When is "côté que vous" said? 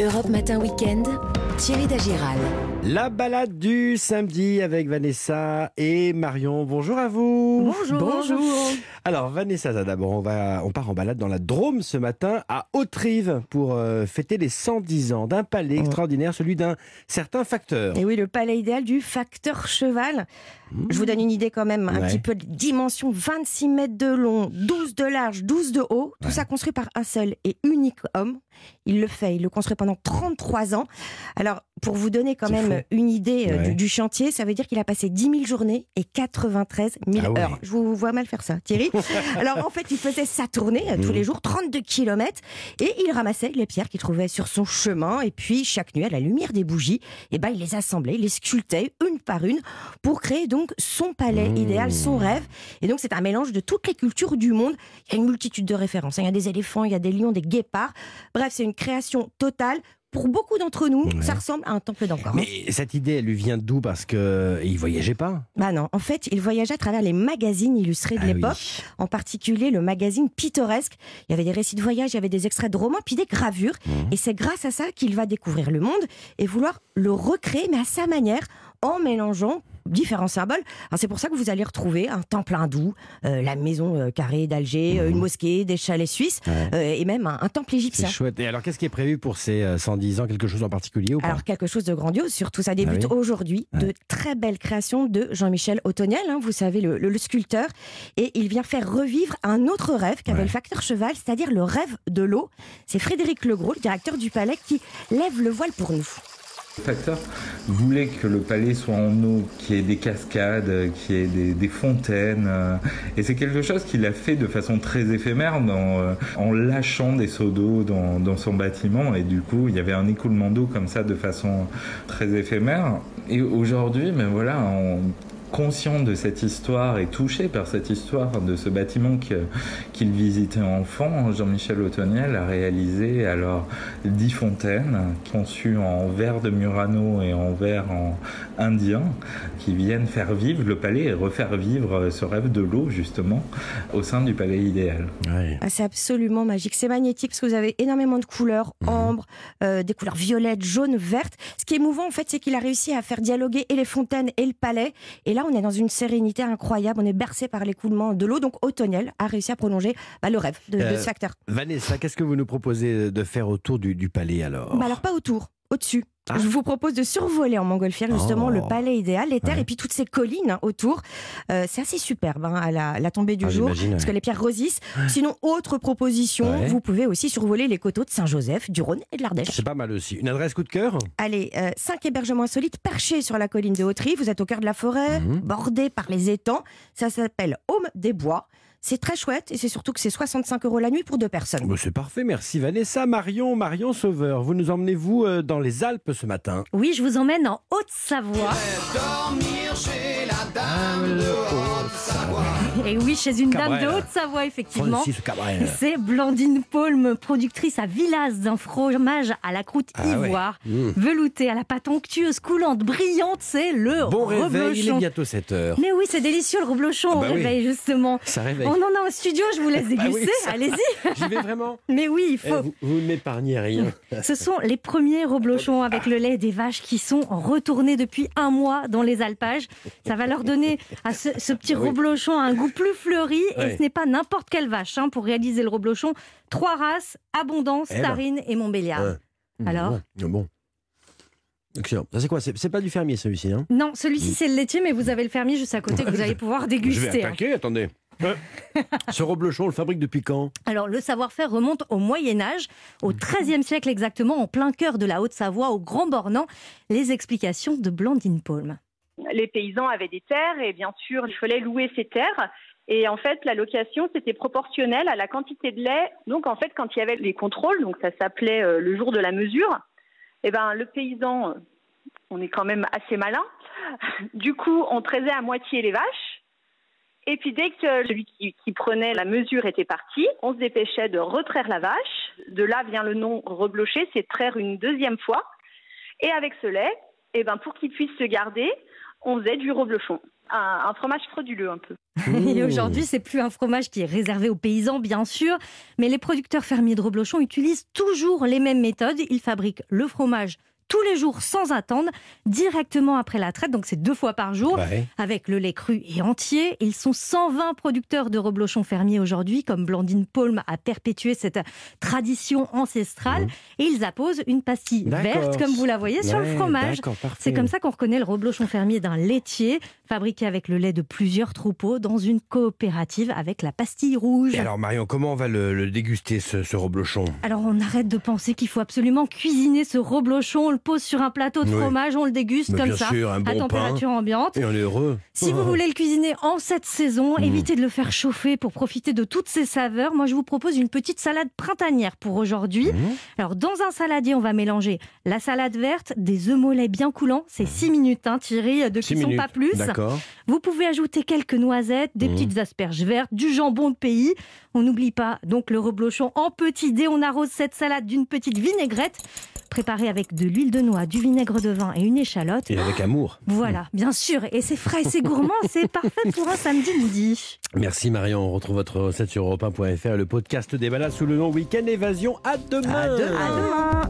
245.80-246.20